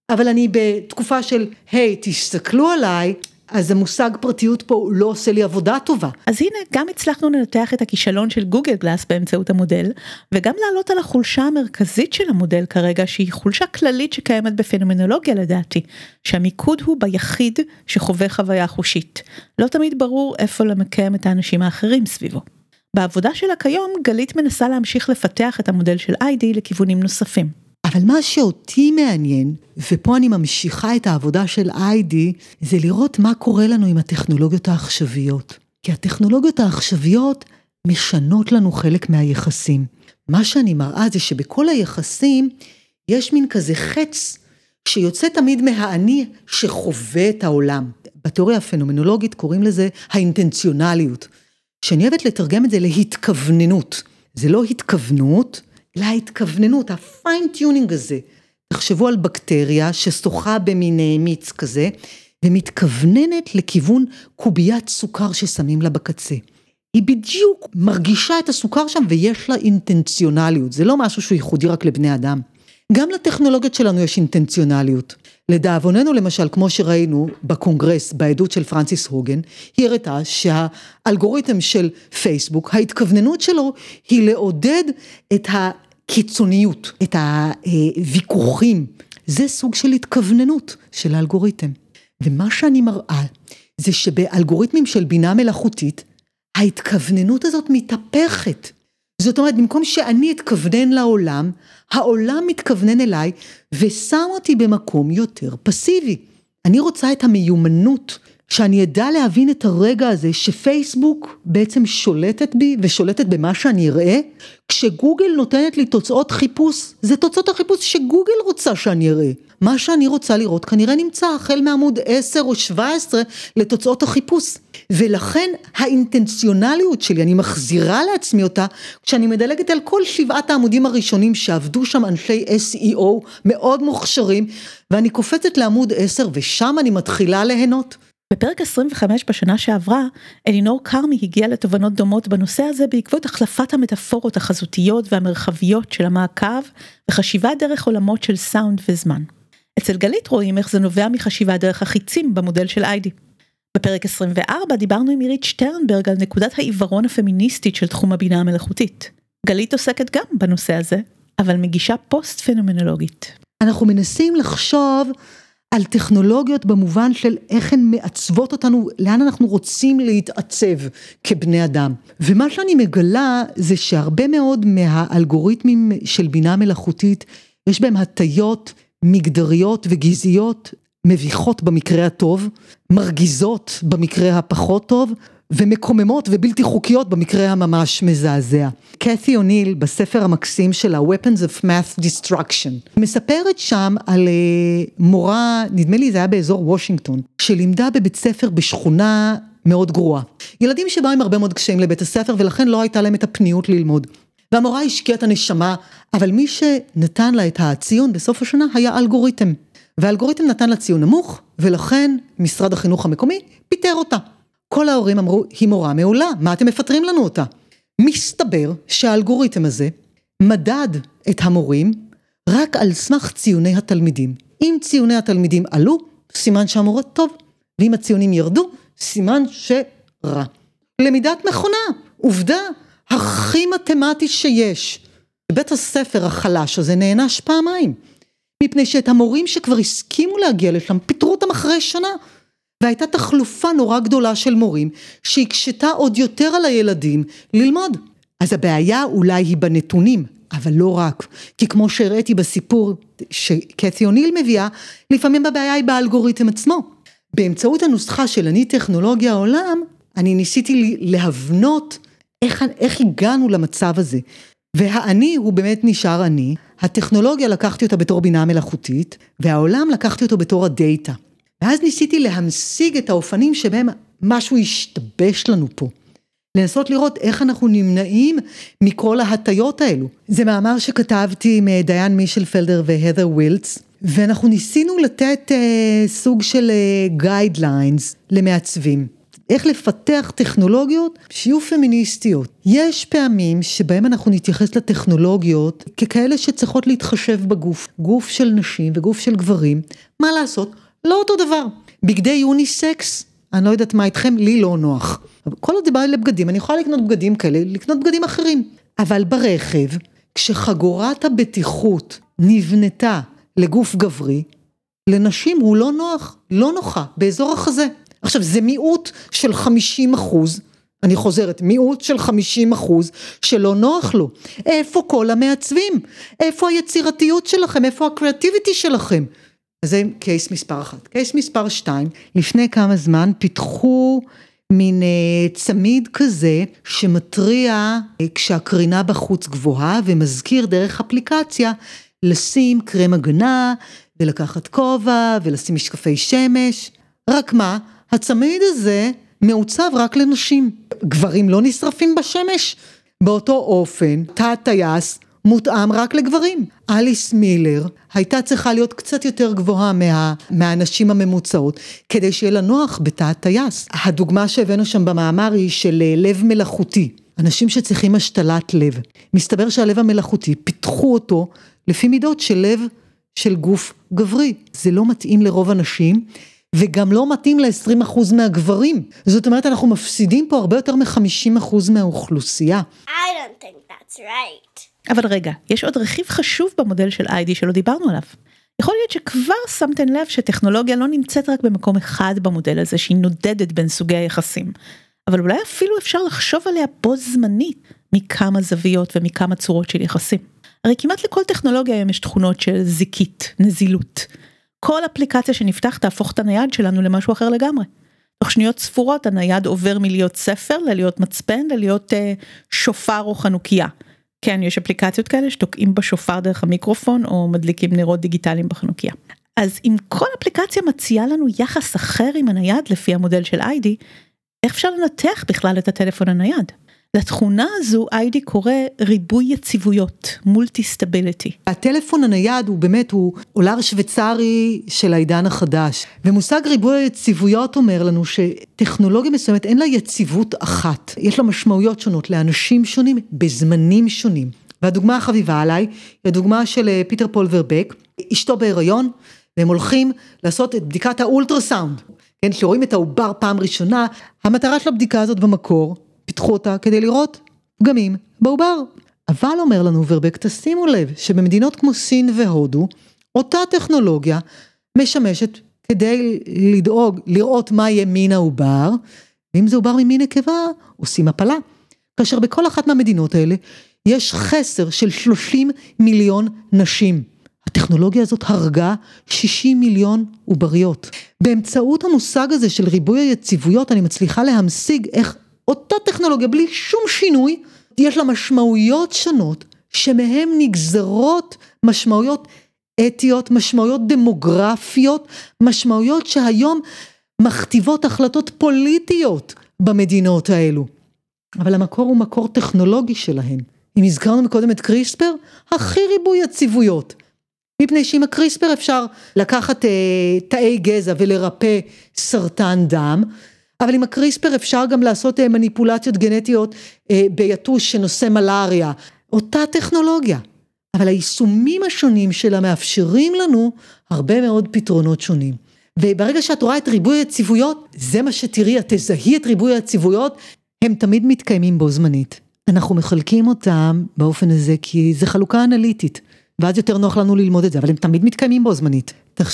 [0.09, 3.13] אבל אני בתקופה של היי תסתכלו עליי,
[3.51, 6.09] אז המושג פרטיות פה לא עושה לי עבודה טובה.
[6.25, 9.91] אז הנה גם הצלחנו לנתח את הכישלון של גוגל גלאס באמצעות המודל
[10.31, 15.81] וגם לעלות על החולשה המרכזית של המודל כרגע שהיא חולשה כללית שקיימת בפנומנולוגיה לדעתי
[16.23, 19.23] שהמיקוד הוא ביחיד שחווה חוויה חושית.
[19.59, 22.56] לא תמיד ברור איפה למקם את האנשים האחרים סביבו.
[22.97, 27.49] בעבודה שלה כיום גלית מנסה להמשיך לפתח את המודל של איי-די לכיוונים נוספים.
[27.85, 29.55] אבל מה שאותי מעניין,
[29.91, 35.57] ופה אני ממשיכה את העבודה של איי-די, זה לראות מה קורה לנו עם הטכנולוגיות העכשוויות.
[35.83, 37.45] כי הטכנולוגיות העכשוויות
[37.87, 39.85] משנות לנו חלק מהיחסים.
[40.29, 42.49] מה שאני מראה זה שבכל היחסים
[43.09, 44.37] יש מין כזה חץ
[44.87, 47.91] שיוצא תמיד מהאני שחווה את העולם.
[48.25, 51.27] בתיאוריה הפנומנולוגית קוראים לזה האינטנציונליות.
[51.87, 54.03] שאני אוהבת לתרגם את זה להתכווננות.
[54.33, 55.61] זה לא התכוונות,
[55.97, 58.19] אלא ההתכווננות, ה fine tuning הזה.
[58.73, 61.89] תחשבו על בקטריה ששוחה במין מיץ כזה,
[62.45, 66.35] ומתכווננת לכיוון קוביית סוכר ששמים לה בקצה.
[66.93, 71.85] היא בדיוק מרגישה את הסוכר שם ויש לה אינטנציונליות, זה לא משהו שהוא ייחודי רק
[71.85, 72.41] לבני אדם.
[72.93, 75.15] גם לטכנולוגיות שלנו יש אינטנציונליות.
[75.51, 79.39] לדאבוננו למשל, כמו שראינו בקונגרס, בעדות של פרנסיס הוגן,
[79.77, 81.89] היא הראתה שהאלגוריתם של
[82.21, 83.73] פייסבוק, ההתכווננות שלו
[84.09, 84.83] היא לעודד
[85.33, 88.85] את הקיצוניות, את הוויכוחים.
[89.27, 91.69] זה סוג של התכווננות של האלגוריתם.
[92.23, 93.23] ומה שאני מראה
[93.81, 96.03] זה שבאלגוריתמים של בינה מלאכותית,
[96.57, 98.71] ההתכווננות הזאת מתהפכת.
[99.21, 101.51] זאת אומרת, במקום שאני אתכוונן לעולם,
[101.91, 103.31] העולם מתכוונן אליי
[103.71, 106.17] ושם אותי במקום יותר פסיבי.
[106.65, 108.19] אני רוצה את המיומנות,
[108.49, 114.19] שאני אדע להבין את הרגע הזה שפייסבוק בעצם שולטת בי ושולטת במה שאני אראה,
[114.67, 119.31] כשגוגל נותנת לי תוצאות חיפוש, זה תוצאות החיפוש שגוגל רוצה שאני אראה.
[119.61, 123.21] מה שאני רוצה לראות כנראה נמצא החל מעמוד 10 או 17
[123.57, 124.57] לתוצאות החיפוש.
[124.91, 128.65] ולכן האינטנציונליות שלי, אני מחזירה לעצמי אותה,
[129.03, 134.47] כשאני מדלגת על כל שבעת העמודים הראשונים שעבדו שם אנשי SEO מאוד מוכשרים,
[134.91, 137.97] ואני קופצת לעמוד 10 ושם אני מתחילה ליהנות.
[138.33, 140.03] בפרק 25 בשנה שעברה,
[140.47, 146.61] אלינור כרמי הגיעה לתובנות דומות בנושא הזה בעקבות החלפת המטאפורות החזותיות והמרחביות של המעקב
[147.11, 149.36] וחשיבה דרך עולמות של סאונד וזמן.
[149.77, 153.09] אצל גלית רואים איך זה נובע מחשיבה דרך החיצים במודל של איידי.
[153.77, 159.11] בפרק 24 דיברנו עם עירית שטרנברג על נקודת העיוורון הפמיניסטית של תחום הבינה המלאכותית.
[159.47, 160.97] גלית עוסקת גם בנושא הזה,
[161.39, 163.31] אבל מגישה פוסט פנומנולוגית.
[163.63, 165.11] אנחנו מנסים לחשוב
[165.73, 170.87] על טכנולוגיות במובן של איך הן מעצבות אותנו, לאן אנחנו רוצים להתעצב
[171.23, 171.93] כבני אדם.
[172.19, 177.25] ומה שאני מגלה זה שהרבה מאוד מהאלגוריתמים של בינה מלאכותית,
[177.69, 178.73] יש בהם הטיות
[179.05, 180.73] מגדריות וגזעיות
[181.07, 182.49] מביכות במקרה הטוב,
[182.89, 185.11] מרגיזות במקרה הפחות טוב,
[185.51, 188.69] ומקוממות ובלתי חוקיות במקרה הממש מזעזע.
[188.97, 195.97] קת'י אוניל בספר המקסים שלה Weapons of Math Destruction מספרת שם על uh, מורה, נדמה
[195.97, 200.21] לי זה היה באזור וושינגטון, שלימדה בבית ספר בשכונה מאוד גרועה.
[200.61, 204.07] ילדים שבאו עם הרבה מאוד קשיים לבית הספר ולכן לא הייתה להם את הפניות ללמוד.
[204.51, 205.75] והמורה השקיעה את הנשמה,
[206.13, 209.53] אבל מי שנתן לה את הציון בסוף השנה היה אלגוריתם.
[209.97, 214.17] והאלגוריתם נתן לה ציון נמוך, ולכן משרד החינוך המקומי פיטר אותה.
[214.69, 217.43] כל ההורים אמרו, היא מורה מעולה, מה אתם מפטרים לנו אותה?
[218.01, 219.89] מסתבר שהאלגוריתם הזה
[220.41, 220.87] מדד
[221.29, 221.91] את המורים
[222.49, 224.35] רק על סמך ציוני התלמידים.
[224.61, 225.97] אם ציוני התלמידים עלו,
[226.33, 227.37] סימן שהמורה טוב,
[227.81, 230.43] ואם הציונים ירדו, סימן שרע.
[231.01, 231.77] למידת מכונה,
[232.17, 232.59] עובדה,
[233.09, 234.99] הכי מתמטי שיש.
[235.51, 237.93] בית הספר החלש הזה נענש פעמיים.
[238.63, 242.07] מפני שאת המורים שכבר הסכימו להגיע לשם, פיטרו אותם אחרי שנה.
[242.83, 244.89] והייתה תחלופה נורא גדולה של מורים,
[245.23, 247.97] שהקשתה עוד יותר על הילדים ללמוד.
[248.39, 251.27] אז הבעיה אולי היא בנתונים, אבל לא רק.
[251.57, 252.93] כי כמו שהראיתי בסיפור
[253.29, 254.67] שקת'י אוניל מביאה,
[255.11, 256.81] לפעמים הבעיה היא באלגוריתם עצמו.
[257.33, 259.81] באמצעות הנוסחה של אני טכנולוגיה העולם,
[260.17, 261.99] אני ניסיתי להבנות
[262.43, 264.19] איך, איך הגענו למצב הזה.
[264.75, 270.65] והאני הוא באמת נשאר אני, הטכנולוגיה לקחתי אותה בתור בינה מלאכותית, והעולם לקחתי אותו בתור
[270.65, 271.13] הדאטה.
[271.63, 273.87] ואז ניסיתי להמשיג את האופנים שבהם
[274.21, 275.89] משהו השתבש לנו פה.
[276.57, 278.37] לנסות לראות איך אנחנו נמנעים
[278.83, 280.07] מכל ההטיות האלו.
[280.27, 286.71] זה מאמר שכתבתי עם אה, דיין מישלפלדר והדר ווילץ, ואנחנו ניסינו לתת אה, סוג של
[287.17, 289.16] guidelines אה, למעצבים.
[289.49, 292.47] איך לפתח טכנולוגיות שיהיו פמיניסטיות.
[292.65, 297.87] יש פעמים שבהם אנחנו נתייחס לטכנולוגיות ככאלה שצריכות להתחשב בגוף.
[297.99, 299.81] גוף של נשים וגוף של גברים,
[300.19, 300.71] מה לעשות?
[301.05, 301.65] לא אותו דבר.
[302.03, 305.21] בגדי יוניסקס, אני לא יודעת מה איתכם, לי לא נוח.
[305.59, 308.63] כל עוד זה בא לבגדים, אני יכולה לקנות בגדים כאלה, לקנות בגדים אחרים.
[308.99, 309.87] אבל ברכב,
[310.35, 313.21] כשחגורת הבטיחות נבנתה
[313.57, 314.43] לגוף גברי,
[315.09, 317.87] לנשים הוא לא נוח, לא נוחה, באזור החזה.
[318.21, 320.61] עכשיו זה מיעוט של 50 אחוז,
[321.03, 324.29] אני חוזרת, מיעוט של 50 אחוז שלא נוח לו.
[324.65, 325.93] איפה כל המעצבים?
[326.39, 327.85] איפה היצירתיות שלכם?
[327.85, 329.25] איפה הקריאטיביטי שלכם?
[329.83, 331.07] אז זה קייס מספר אחת.
[331.07, 334.21] קייס מספר שתיים, לפני כמה זמן פיתחו
[334.71, 341.71] מין uh, צמיד כזה שמתריע uh, כשהקרינה בחוץ גבוהה ומזכיר דרך אפליקציה
[342.23, 343.73] לשים קרם הגנה
[344.19, 346.91] ולקחת כובע ולשים משקפי שמש.
[347.29, 347.77] רק מה,
[348.11, 350.71] הצמיד הזה מעוצב רק לנשים.
[351.03, 352.75] גברים לא נשרפים בשמש?
[353.23, 356.65] באותו אופן, תא הטייס מותאם רק לגברים.
[356.89, 362.99] אליס מילר הייתה צריכה להיות קצת יותר גבוהה מה, מהנשים הממוצעות, כדי שיהיה לה נוח
[363.03, 363.87] בתא הטייס.
[364.05, 367.09] הדוגמה שהבאנו שם במאמר היא של אה, לב מלאכותי.
[367.39, 368.99] אנשים שצריכים השתלת לב.
[369.33, 371.47] מסתבר שהלב המלאכותי, פיתחו אותו
[371.87, 372.79] לפי מידות של לב
[373.35, 374.53] של גוף גברי.
[374.73, 376.25] זה לא מתאים לרוב הנשים.
[376.75, 379.09] וגם לא מתאים ל-20% מהגברים.
[379.25, 382.81] זאת אומרת, אנחנו מפסידים פה הרבה יותר מ-50% מהאוכלוסייה.
[383.07, 385.11] I don't think that's right.
[385.11, 388.21] אבל רגע, יש עוד רכיב חשוב במודל של איי-די שלא דיברנו עליו.
[388.81, 393.71] יכול להיות שכבר שמתם לב שטכנולוגיה לא נמצאת רק במקום אחד במודל הזה שהיא נודדת
[393.71, 394.71] בין סוגי היחסים.
[395.27, 400.39] אבל אולי אפילו אפשר לחשוב עליה בו זמנית מכמה זוויות ומכמה צורות של יחסים.
[400.83, 404.25] הרי כמעט לכל טכנולוגיה היום יש תכונות של זיקית, נזילות.
[404.79, 407.85] כל אפליקציה שנפתח תהפוך את הנייד שלנו למשהו אחר לגמרי.
[408.39, 412.33] תוך שניות ספורות הנייד עובר מלהיות ספר ללהיות מצפן ללהיות אה,
[412.71, 413.87] שופר או חנוכיה.
[414.41, 419.11] כן יש אפליקציות כאלה שתוקעים בשופר דרך המיקרופון או מדליקים נרות דיגיטליים בחנוכיה.
[419.57, 423.95] אז אם כל אפליקציה מציעה לנו יחס אחר עם הנייד לפי המודל של איי-די,
[424.63, 426.71] איך אפשר לנתח בכלל את הטלפון הנייד?
[427.13, 431.51] לתכונה הזו איידי קורא ריבוי יציבויות, multistability.
[431.67, 436.05] הטלפון הנייד הוא באמת, הוא אולר שוויצרי של העידן החדש.
[436.25, 441.13] ומושג ריבוי היציבויות אומר לנו שטכנולוגיה מסוימת אין לה יציבות אחת.
[441.17, 444.49] יש לה משמעויות שונות לאנשים שונים בזמנים שונים.
[444.81, 445.89] והדוגמה החביבה עליי היא
[446.25, 447.95] הדוגמה של אה, פיטר פול ורבק,
[448.33, 449.09] אשתו בהיריון,
[449.57, 450.11] והם הולכים
[450.43, 452.01] לעשות את בדיקת האולטרסאונד.
[452.41, 454.07] כן, שרואים את העובר פעם ראשונה,
[454.43, 455.95] המטרה של הבדיקה הזאת במקור
[456.27, 457.39] פיתחו אותה כדי לראות
[457.79, 458.79] פגמים בעובר.
[459.29, 462.87] אבל אומר לנו ורבק, תשימו לב שבמדינות כמו סין והודו,
[463.35, 464.39] אותה טכנולוגיה
[464.97, 465.59] משמשת
[465.89, 466.39] כדי
[466.73, 468.91] לדאוג, לראות מה יהיה מין העובר,
[469.53, 471.55] ואם זה עובר ממין נקבה, עושים הפלה.
[472.17, 473.55] כאשר בכל אחת מהמדינות האלה
[474.05, 477.23] יש חסר של 30 מיליון נשים.
[477.67, 481.09] הטכנולוגיה הזאת הרגה 60 מיליון עובריות.
[481.43, 485.37] באמצעות המושג הזה של ריבוי היציבויות אני מצליחה להמשיג איך
[485.67, 487.61] אותה טכנולוגיה בלי שום שינוי,
[487.97, 492.47] יש לה משמעויות שונות שמהן נגזרות משמעויות
[493.07, 495.27] אתיות, משמעויות דמוגרפיות,
[495.63, 496.79] משמעויות שהיום
[497.41, 500.85] מכתיבות החלטות פוליטיות במדינות האלו.
[501.59, 503.59] אבל המקור הוא מקור טכנולוגי שלהן.
[503.97, 505.33] אם הזכרנו מקודם את קריספר,
[505.71, 507.15] הכי ריבוי יציבויות.
[507.81, 511.79] מפני שעם הקריספר אפשר לקחת אה, תאי גזע ולרפא
[512.15, 513.23] סרטן דם,
[513.81, 516.75] אבל עם הקריספר אפשר גם לעשות אה, מניפולציות גנטיות
[517.11, 518.91] אה, ביתוש שנושא מלאריה.
[519.33, 520.39] אותה טכנולוגיה.
[520.95, 523.71] אבל היישומים השונים שלה מאפשרים לנו
[524.09, 525.53] הרבה מאוד פתרונות שונים.
[525.99, 530.37] וברגע שאת רואה את ריבוי היציבויות, זה מה שתראי, את תזהי את ריבוי היציבויות,
[530.83, 532.39] הם תמיד מתקיימים בו זמנית.
[532.69, 536.21] אנחנו מחלקים אותם באופן הזה כי זה חלוקה אנליטית,
[536.61, 539.13] ואז יותר נוח לנו ללמוד את זה, אבל הם תמיד מתקיימים בו זמנית.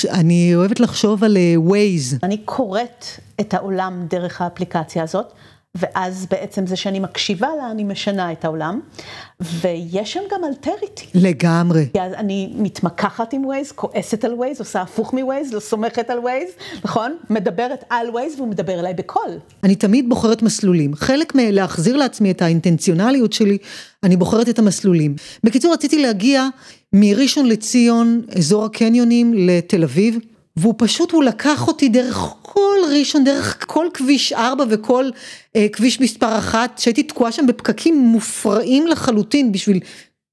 [0.10, 2.18] אני אוהבת לחשוב על אה, Waze.
[2.24, 3.06] אני קוראת
[3.40, 5.34] את העולם דרך האפליקציה הזאת.
[5.76, 8.80] ואז בעצם זה שאני מקשיבה לה, אני משנה את העולם,
[9.40, 11.06] ויש שם גם alterity.
[11.14, 11.88] לגמרי.
[11.94, 16.10] כי אז אני מתמקחת עם Waze, כועסת על Waze, עושה הפוך מ Waze, לא סומכת
[16.10, 16.50] על Waze,
[16.86, 17.18] נכון?
[17.30, 19.30] מדברת על ווייז והוא מדבר אליי בקול.
[19.64, 20.96] אני תמיד בוחרת מסלולים.
[20.96, 23.58] חלק מלהחזיר לעצמי את האינטנציונליות שלי,
[24.04, 25.16] אני בוחרת את המסלולים.
[25.44, 26.48] בקיצור, רציתי להגיע
[26.94, 30.18] מראשון לציון, אזור הקניונים, לתל אביב.
[30.58, 35.10] והוא פשוט, הוא לקח אותי דרך כל ראשון, דרך כל כביש 4 וכל
[35.56, 39.80] אה, כביש מספר 1, שהייתי תקועה שם בפקקים מופרעים לחלוטין בשביל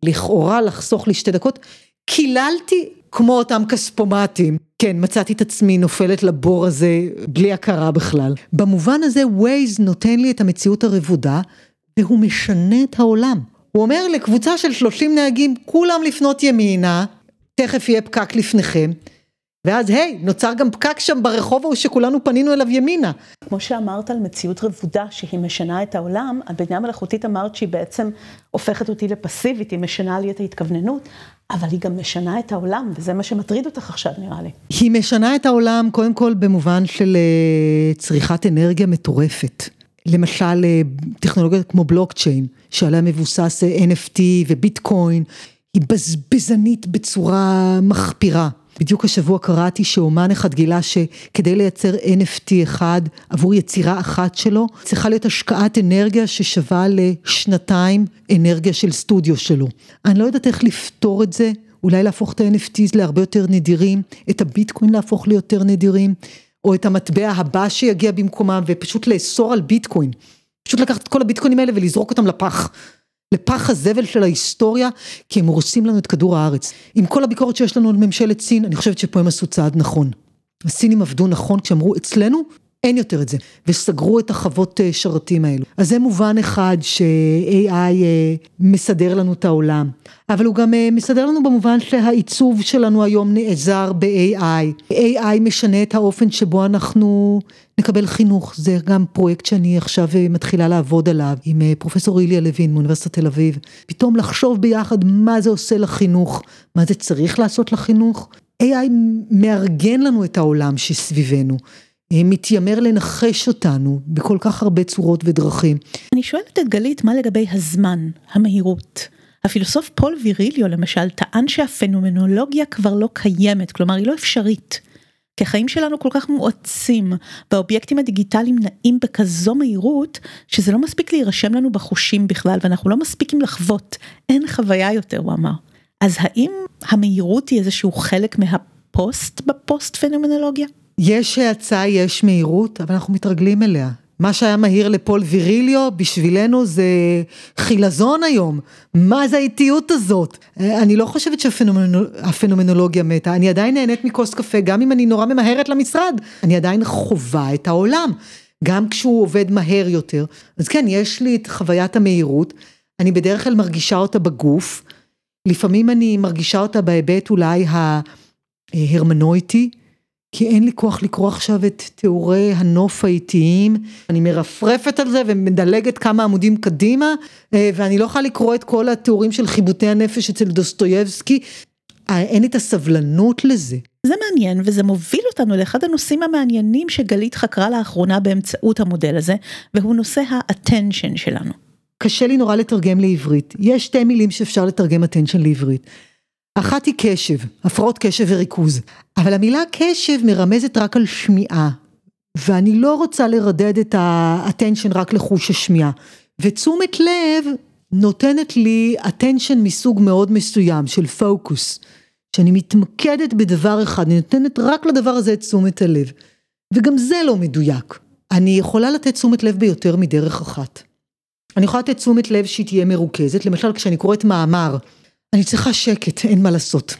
[0.03, 1.59] לכאורה לחסוך לי שתי דקות,
[2.07, 4.57] קיללתי כמו אותם כספומטים.
[4.79, 8.35] כן, מצאתי את עצמי נופלת לבור הזה בלי הכרה בכלל.
[8.53, 11.41] במובן הזה ווייז נותן לי את המציאות הרבודה,
[11.99, 13.41] והוא משנה את העולם.
[13.73, 17.05] הוא אומר לקבוצה של 30 נהגים, כולם לפנות ימינה,
[17.55, 18.91] תכף יהיה פקק לפניכם.
[19.67, 23.13] ואז היי, נוצר גם פקק שם ברחוב ההוא שכולנו פנינו אליו ימינה.
[23.49, 28.11] כמו שאמרת על מציאות רבודה שהיא משנה את העולם, הבינה מלאכותית אמרת שהיא בעצם
[28.51, 31.09] הופכת אותי לפסיבית, היא משנה לי את ההתכווננות,
[31.51, 34.51] אבל היא גם משנה את העולם, וזה מה שמטריד אותך עכשיו נראה לי.
[34.81, 39.80] היא משנה את העולם קודם כל במובן של uh, צריכת אנרגיה מטורפת.
[40.07, 40.83] למשל אה,
[41.21, 45.25] טכנולוגיה כמו בלוקצ'יין, שעליה מבוסס אה, NFT וביטקוין,
[45.75, 48.49] היא בזבזנית בצורה מחפירה.
[48.81, 55.09] בדיוק השבוע קראתי שאומן אחד גילה שכדי לייצר NFT אחד עבור יצירה אחת שלו, צריכה
[55.09, 59.69] להיות השקעת אנרגיה ששווה לשנתיים אנרגיה של סטודיו שלו.
[60.05, 64.41] אני לא יודעת איך לפתור את זה, אולי להפוך את ה-NFTs להרבה יותר נדירים, את
[64.41, 66.15] הביטקוין להפוך ליותר נדירים,
[66.65, 70.11] או את המטבע הבא שיגיע במקומם ופשוט לאסור על ביטקוין.
[70.63, 72.71] פשוט לקחת את כל הביטקוינים האלה ולזרוק אותם לפח.
[73.35, 74.89] לפח הזבל של ההיסטוריה,
[75.29, 76.73] כי הם הורסים לנו את כדור הארץ.
[76.95, 80.11] עם כל הביקורת שיש לנו על ממשלת סין, אני חושבת שפה הם עשו צעד נכון.
[80.65, 82.43] הסינים עבדו נכון כשאמרו, אצלנו
[82.85, 85.65] אין יותר את זה, וסגרו את החוות אה, שרתים האלו.
[85.77, 89.91] אז זה מובן אחד ש-AI אה, מסדר לנו את העולם,
[90.29, 94.93] אבל הוא גם אה, מסדר לנו במובן שהעיצוב שלנו היום נעזר ב-AI.
[94.93, 97.41] AI משנה את האופן שבו אנחנו
[97.79, 103.13] נקבל חינוך, זה גם פרויקט שאני עכשיו מתחילה לעבוד עליו עם פרופסור איליה לוין מאוניברסיטת
[103.13, 103.59] תל אביב.
[103.87, 106.43] פתאום לחשוב ביחד מה זה עושה לחינוך,
[106.77, 108.29] מה זה צריך לעשות לחינוך.
[108.63, 108.91] AI
[109.31, 111.57] מארגן לנו את העולם שסביבנו.
[112.13, 115.79] מתיימר לנחש אותנו בכל כך הרבה צורות ודרכים.
[116.15, 119.09] אני שואלת את גלית מה לגבי הזמן, המהירות.
[119.45, 124.81] הפילוסוף פול ויריליו למשל טען שהפנומנולוגיה כבר לא קיימת, כלומר היא לא אפשרית.
[125.37, 127.13] כי החיים שלנו כל כך מואצים
[127.53, 130.19] והאובייקטים הדיגיטליים נעים בכזו מהירות
[130.49, 133.97] שזה לא מספיק להירשם לנו בחושים בכלל ואנחנו לא מספיקים לחוות,
[134.29, 135.53] אין חוויה יותר הוא אמר.
[136.01, 136.51] אז האם
[136.89, 140.67] המהירות היא איזשהו חלק מהפוסט בפוסט פנומנולוגיה?
[141.03, 143.91] יש האצה, יש מהירות, אבל אנחנו מתרגלים אליה.
[144.19, 146.85] מה שהיה מהיר לפול ויריליו, בשבילנו זה
[147.59, 148.61] חילזון היום.
[148.95, 150.39] מה זה האיטיות הזאת?
[150.57, 155.69] אני לא חושבת שהפנומנולוגיה מתה, אני עדיין נהנית מכוס קפה, גם אם אני נורא ממהרת
[155.69, 156.21] למשרד.
[156.43, 158.13] אני עדיין חווה את העולם,
[158.65, 160.25] גם כשהוא עובד מהר יותר.
[160.57, 162.55] אז כן, יש לי את חוויית המהירות,
[163.01, 164.83] אני בדרך כלל מרגישה אותה בגוף,
[165.49, 167.67] לפעמים אני מרגישה אותה בהיבט אולי
[168.75, 169.71] ההרמנויטי.
[170.33, 173.77] כי אין לי כוח לקרוא עכשיו את תיאורי הנוף האיטיים,
[174.11, 177.15] אני מרפרפת על זה ומדלגת כמה עמודים קדימה,
[177.55, 181.41] אה, ואני לא יכולה לקרוא את כל התיאורים של חיבוטי הנפש אצל דוסטויבסקי,
[182.11, 183.77] אה, אין את הסבלנות לזה.
[184.07, 189.35] זה מעניין וזה מוביל אותנו לאחד הנושאים המעניינים שגלית חקרה לאחרונה באמצעות המודל הזה,
[189.75, 191.53] והוא נושא ה-attention שלנו.
[191.99, 195.87] קשה לי נורא לתרגם לעברית, יש שתי מילים שאפשר לתרגם attention לעברית.
[196.55, 198.81] אחת היא קשב, הפרעות קשב וריכוז,
[199.17, 201.71] אבל המילה קשב מרמזת רק על שמיעה,
[202.39, 205.91] ואני לא רוצה לרדד את ה-attention רק לחוש השמיעה,
[206.41, 207.45] ותשומת לב
[207.93, 211.81] נותנת לי attention מסוג מאוד מסוים של פוקוס,
[212.37, 216.13] שאני מתמקדת בדבר אחד, אני נותנת רק לדבר הזה את תשומת הלב,
[216.75, 217.99] וגם זה לא מדויק.
[218.31, 220.83] אני יכולה לתת תשומת לב ביותר מדרך אחת.
[221.57, 224.77] אני יכולה לתת תשומת לב שהיא תהיה מרוכזת, למשל כשאני קוראת מאמר,
[225.35, 226.95] אני צריכה שקט, אין מה לעשות.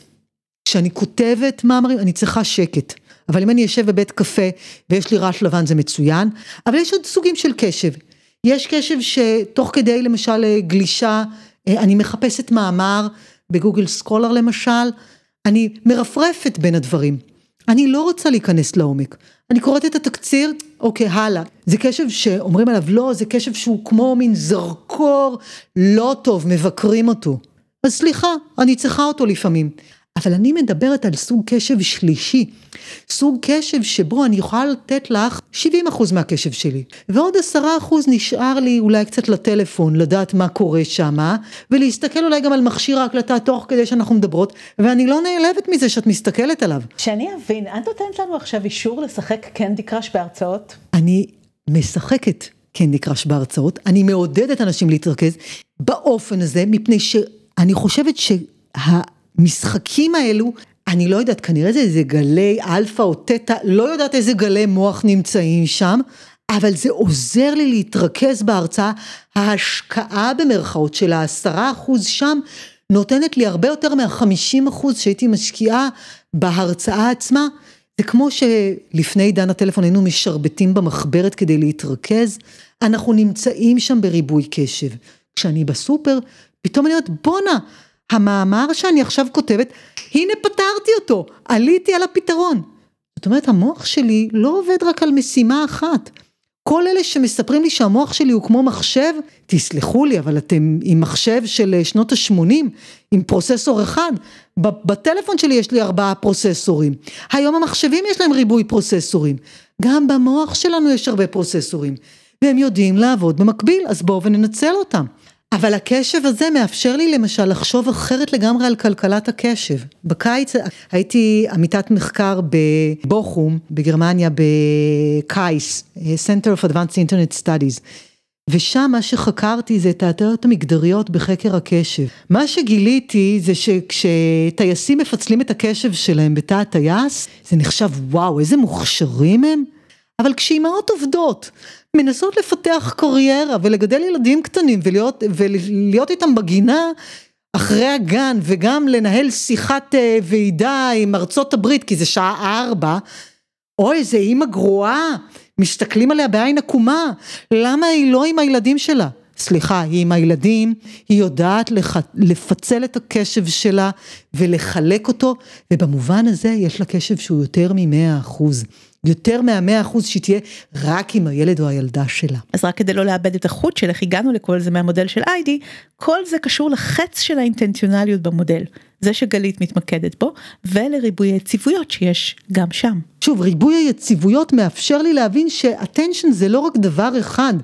[0.65, 2.95] כשאני כותבת מאמרים, אני צריכה שקט.
[3.29, 4.49] אבל אם אני אשב בבית קפה
[4.91, 6.29] ויש לי רעש לבן זה מצוין,
[6.67, 7.93] אבל יש עוד סוגים של קשב.
[8.47, 11.25] יש קשב שתוך כדי למשל גלישה,
[11.69, 13.09] אה, אני מחפשת מאמר
[13.51, 14.91] בגוגל סקולר למשל,
[15.47, 17.19] אני מרפרפת בין הדברים.
[17.69, 19.17] אני לא רוצה להיכנס לעומק.
[19.51, 21.43] אני קוראת את התקציר, אוקיי, הלאה.
[21.67, 25.39] זה קשב שאומרים עליו לא, זה קשב שהוא כמו מין זרקור
[25.77, 27.39] לא טוב, מבקרים אותו.
[27.87, 29.71] אז סליחה, אני צריכה אותו לפעמים.
[30.17, 32.51] אבל אני מדברת על סוג קשב שלישי,
[33.11, 35.67] סוג קשב שבו אני יכולה לתת לך 70%
[36.15, 37.59] מהקשב שלי, ועוד 10%
[38.07, 41.37] נשאר לי אולי קצת לטלפון, לדעת מה קורה שמה,
[41.71, 46.07] ולהסתכל אולי גם על מכשיר ההקלטה תוך כדי שאנחנו מדברות, ואני לא נעלבת מזה שאת
[46.07, 46.83] מסתכלת עליו.
[46.97, 50.77] שאני אבין, את נותנת לנו עכשיו אישור לשחק קנדי קראש בהרצאות?
[50.95, 51.27] אני
[51.71, 55.37] משחקת קנדי קראש בהרצאות, אני מעודדת אנשים להתרכז
[55.81, 56.99] באופן הזה, מפני
[57.61, 58.35] שאני חושבת שה...
[59.39, 60.53] המשחקים האלו,
[60.89, 65.03] אני לא יודעת, כנראה זה איזה גלי אלפא או תטא, לא יודעת איזה גלי מוח
[65.05, 66.01] נמצאים שם,
[66.51, 68.93] אבל זה עוזר לי להתרכז בהרצאה,
[69.35, 72.39] ההשקעה במרכאות של העשרה אחוז שם,
[72.93, 75.89] נותנת לי הרבה יותר מהחמישים אחוז שהייתי משקיעה
[76.35, 77.47] בהרצאה עצמה.
[77.99, 82.39] זה כמו שלפני עידן הטלפון היינו משרבטים במחברת כדי להתרכז,
[82.83, 84.89] אנחנו נמצאים שם בריבוי קשב.
[85.37, 86.19] כשאני בסופר,
[86.63, 87.59] פתאום אני אומרת בואנה,
[88.11, 89.73] המאמר שאני עכשיו כותבת,
[90.15, 92.63] הנה פתרתי אותו, עליתי על הפתרון.
[93.19, 96.11] זאת אומרת, המוח שלי לא עובד רק על משימה אחת.
[96.69, 99.13] כל אלה שמספרים לי שהמוח שלי הוא כמו מחשב,
[99.47, 102.65] תסלחו לי, אבל אתם עם מחשב של שנות ה-80,
[103.13, 104.13] עם פרוססור אחד.
[104.59, 106.95] בטלפון שלי יש לי ארבעה פרוססורים.
[107.33, 109.37] היום המחשבים יש להם ריבוי פרוססורים.
[109.83, 111.95] גם במוח שלנו יש הרבה פרוססורים.
[112.45, 115.05] והם יודעים לעבוד במקביל, אז בואו וננצל אותם.
[115.55, 119.77] אבל הקשב הזה מאפשר לי למשל לחשוב אחרת לגמרי על כלכלת הקשב.
[120.05, 120.53] בקיץ
[120.93, 122.41] הייתי עמיתת מחקר
[123.05, 127.81] בבוכום בגרמניה בקייס, Center of Advanced Internet Studies.
[128.51, 132.07] ושם מה שחקרתי זה את התיאוריות המגדריות בחקר הקשב.
[132.31, 139.45] מה שגיליתי זה שכשטייסים מפצלים את הקשב שלהם בתא הטייס, זה נחשב וואו איזה מוכשרים
[139.45, 139.65] הם.
[140.21, 141.51] אבל כשאימהות עובדות
[141.97, 146.91] מנסות לפתח קריירה ולגדל ילדים קטנים ולהיות, ולהיות איתם בגינה
[147.53, 152.99] אחרי הגן וגם לנהל שיחת אה, ועידה עם ארצות הברית כי זה שעה ארבע,
[153.79, 155.17] אוי איזה אימא גרועה,
[155.61, 157.13] מסתכלים עליה בעין עקומה,
[157.55, 159.09] למה היא לא עם הילדים שלה?
[159.37, 160.75] סליחה, היא עם הילדים,
[161.09, 161.97] היא יודעת לח...
[162.15, 163.91] לפצל את הקשב שלה
[164.35, 165.35] ולחלק אותו,
[165.73, 168.65] ובמובן הזה יש לה קשב שהוא יותר ממאה אחוז.
[169.07, 170.41] יותר מהמאה אחוז שהיא תהיה
[170.83, 172.39] רק עם הילד או הילדה שלה.
[172.53, 175.59] אז רק כדי לא לאבד את החוט של איך הגענו לכל זה מהמודל של איידי,
[175.97, 178.63] כל זה קשור לחץ של האינטנציונליות במודל,
[179.01, 180.35] זה שגלית מתמקדת בו,
[180.65, 182.99] ולריבוי היציבויות שיש גם שם.
[183.21, 187.55] שוב, ריבוי היציבויות מאפשר לי להבין שאטנשן זה לא רק דבר אחד,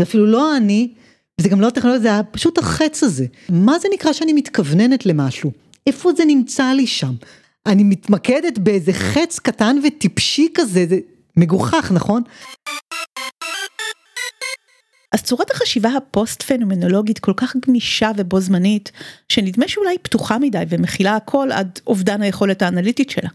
[0.00, 0.92] זה אפילו לא אני,
[1.40, 3.26] וזה גם לא טכנולוגיה, זה פשוט החץ הזה.
[3.48, 5.52] מה זה נקרא שאני מתכווננת למשהו?
[5.86, 7.12] איפה זה נמצא לי שם?
[7.66, 10.98] אני מתמקדת באיזה חץ קטן וטיפשי כזה, זה
[11.36, 12.22] מגוחך, נכון?
[15.12, 18.92] אז צורת החשיבה הפוסט פנומנולוגית כל כך גמישה ובו זמנית,
[19.28, 23.28] שנדמה שאולי פתוחה מדי ומכילה הכל עד אובדן היכולת האנליטית שלה.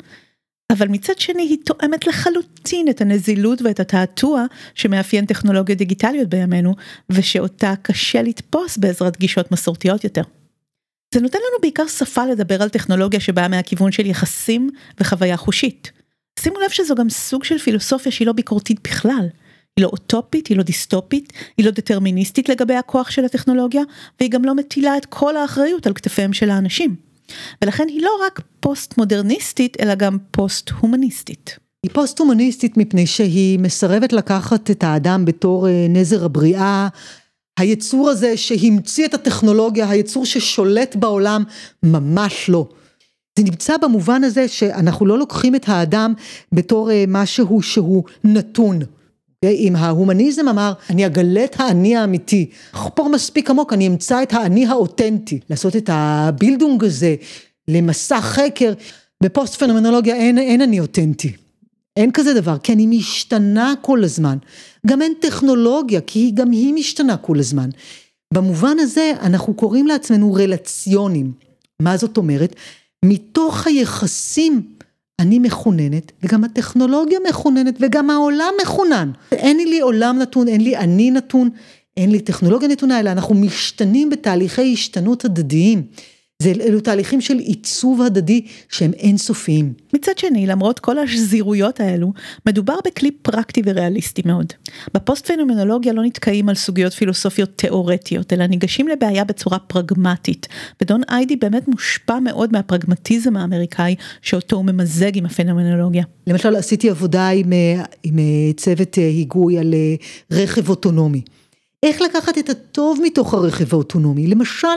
[0.72, 6.76] אבל מצד שני היא תואמת לחלוטין את הנזילות ואת התעתוע שמאפיין טכנולוגיות דיגיטליות בימינו,
[7.10, 10.24] ושאותה קשה לתפוס בעזרת גישות מסורתיות יותר.
[11.14, 14.70] זה נותן לנו בעיקר שפה לדבר על טכנולוגיה שבאה מהכיוון של יחסים
[15.00, 15.92] וחוויה חושית.
[16.40, 19.28] שימו לב שזו גם סוג של פילוסופיה שהיא לא ביקורתית בכלל.
[19.78, 23.82] היא לא אוטופית, היא לא דיסטופית, היא לא דטרמיניסטית לגבי הכוח של הטכנולוגיה,
[24.20, 26.96] והיא גם לא מטילה את כל האחריות על כתפיהם של האנשים.
[27.62, 31.58] ולכן היא לא רק פוסט מודרניסטית, אלא גם פוסט הומניסטית.
[31.84, 36.88] היא פוסט הומניסטית מפני שהיא מסרבת לקחת את האדם בתור אה, נזר הבריאה,
[37.60, 41.44] היצור הזה שהמציא את הטכנולוגיה, היצור ששולט בעולם,
[41.84, 42.68] ממש לא.
[43.38, 46.14] זה נמצא במובן הזה שאנחנו לא לוקחים את האדם
[46.52, 48.80] בתור אה, משהו שהוא נתון.
[49.46, 54.66] אם ההומניזם אמר, אני אגלה את האני האמיתי, אחפור מספיק עמוק, אני אמצא את האני
[54.66, 57.16] האותנטי, לעשות את הבילדונג הזה,
[57.68, 58.74] למסע חקר,
[59.24, 61.34] בפוסט פנומנולוגיה אין, אין אני אותנטי.
[61.98, 64.38] אין כזה דבר, כי אני משתנה כל הזמן.
[64.88, 67.70] גם אין טכנולוגיה, כי גם היא משתנה כל הזמן.
[68.34, 71.32] במובן הזה אנחנו קוראים לעצמנו רלציונים.
[71.82, 72.56] מה זאת אומרת?
[73.06, 74.62] מתוך היחסים
[75.20, 79.12] אני מכוננת, וגם הטכנולוגיה מכוננת, וגם העולם מכונן.
[79.32, 81.50] אין לי עולם נתון, אין לי אני נתון,
[81.98, 85.84] אין לי טכנולוגיה נתונה, אלא אנחנו משתנים בתהליכי השתנות הדדיים.
[86.42, 89.74] זה אלו תהליכים של עיצוב הדדי שהם אינסופיים.
[89.94, 92.14] מצד שני, למרות כל השזירויות האלו,
[92.46, 94.54] מדובר בכלי פרקטי וריאליסטי מאוד.
[94.94, 100.48] בפוסט פנומנולוגיה לא נתקעים על סוגיות פילוסופיות תיאורטיות, אלא ניגשים לבעיה בצורה פרגמטית.
[100.82, 106.04] ודון איידי באמת מושפע מאוד מהפרגמטיזם האמריקאי, שאותו הוא ממזג עם הפנומנולוגיה.
[106.28, 107.54] למשל, עשיתי עבודה עם,
[108.04, 108.20] עם
[108.58, 109.74] צוות היגוי על
[110.32, 111.22] רכב אוטונומי.
[111.86, 114.68] איך לקחת את הטוב מתוך הרכב האוטונומי, למשל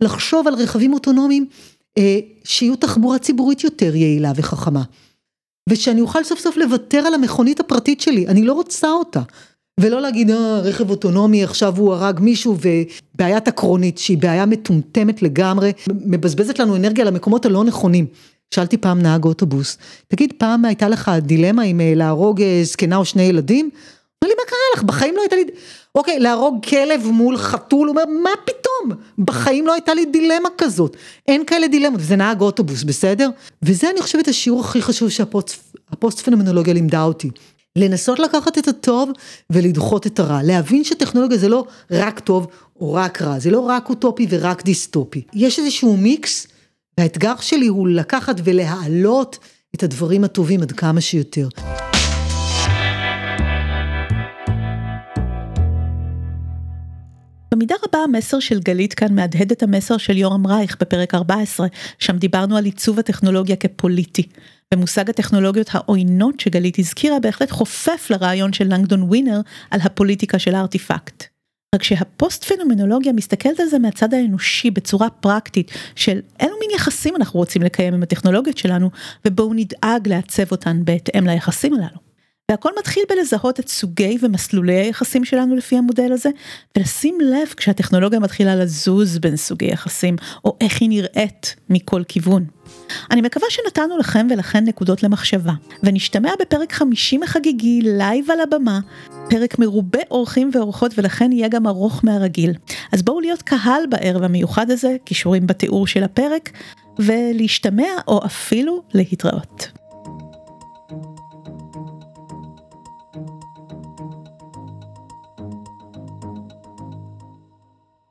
[0.00, 1.46] לחשוב על רכבים אוטונומיים
[1.98, 4.82] אה, שיהיו תחבורה ציבורית יותר יעילה וחכמה.
[5.68, 9.20] ושאני אוכל סוף סוף לוותר על המכונית הפרטית שלי, אני לא רוצה אותה.
[9.80, 15.72] ולא להגיד, אה, רכב אוטונומי עכשיו הוא הרג מישהו ובעיית עקרונית שהיא בעיה מטומטמת לגמרי,
[15.88, 18.06] מבזבזת לנו אנרגיה למקומות הלא נכונים.
[18.54, 23.04] שאלתי פעם נהג אוטובוס, תגיד פעם הייתה לך דילמה אם אה, להרוג אה, זקנה או
[23.04, 23.70] שני ילדים?
[24.24, 25.44] אמר לי מה קרה לך בחיים לא הייתה לי,
[25.94, 30.96] אוקיי להרוג כלב מול חתול, הוא אומר מה פתאום, בחיים לא הייתה לי דילמה כזאת,
[31.28, 33.28] אין כאלה דילמות, זה נהג אוטובוס בסדר?
[33.62, 37.30] וזה אני חושבת השיעור הכי חשוב שהפוסט פנומנולוגיה לימדה אותי.
[37.76, 39.10] לנסות לקחת את הטוב
[39.50, 42.46] ולדחות את הרע, להבין שטכנולוגיה זה לא רק טוב
[42.80, 46.46] או רק רע, זה לא רק אוטופי ורק דיסטופי, יש איזשהו מיקס
[46.98, 49.38] והאתגר שלי הוא לקחת ולהעלות
[49.74, 51.48] את הדברים הטובים עד כמה שיותר.
[57.54, 61.66] במידה רבה המסר של גלית כאן מהדהד את המסר של יורם רייך בפרק 14,
[61.98, 64.22] שם דיברנו על עיצוב הטכנולוגיה כפוליטי.
[64.74, 69.40] ומושג הטכנולוגיות העוינות שגלית הזכירה בהחלט חופף לרעיון של לנגדון ווינר
[69.70, 71.24] על הפוליטיקה של הארטיפקט.
[71.74, 77.38] רק שהפוסט פנומנולוגיה מסתכלת על זה מהצד האנושי בצורה פרקטית של אילו מין יחסים אנחנו
[77.38, 78.90] רוצים לקיים עם הטכנולוגיות שלנו
[79.24, 82.13] ובואו נדאג לעצב אותן בהתאם ליחסים הללו.
[82.50, 86.30] והכל מתחיל בלזהות את סוגי ומסלולי היחסים שלנו לפי המודל הזה,
[86.76, 92.44] ולשים לב כשהטכנולוגיה מתחילה לזוז בין סוגי יחסים, או איך היא נראית מכל כיוון.
[93.10, 98.80] אני מקווה שנתנו לכם ולכן נקודות למחשבה, ונשתמע בפרק 50 החגיגי לייב על הבמה,
[99.30, 102.52] פרק מרובה אורחים ואורחות ולכן יהיה גם ארוך מהרגיל.
[102.92, 106.50] אז בואו להיות קהל בערב המיוחד הזה, קישורים בתיאור של הפרק,
[106.98, 109.83] ולהשתמע או אפילו להתראות.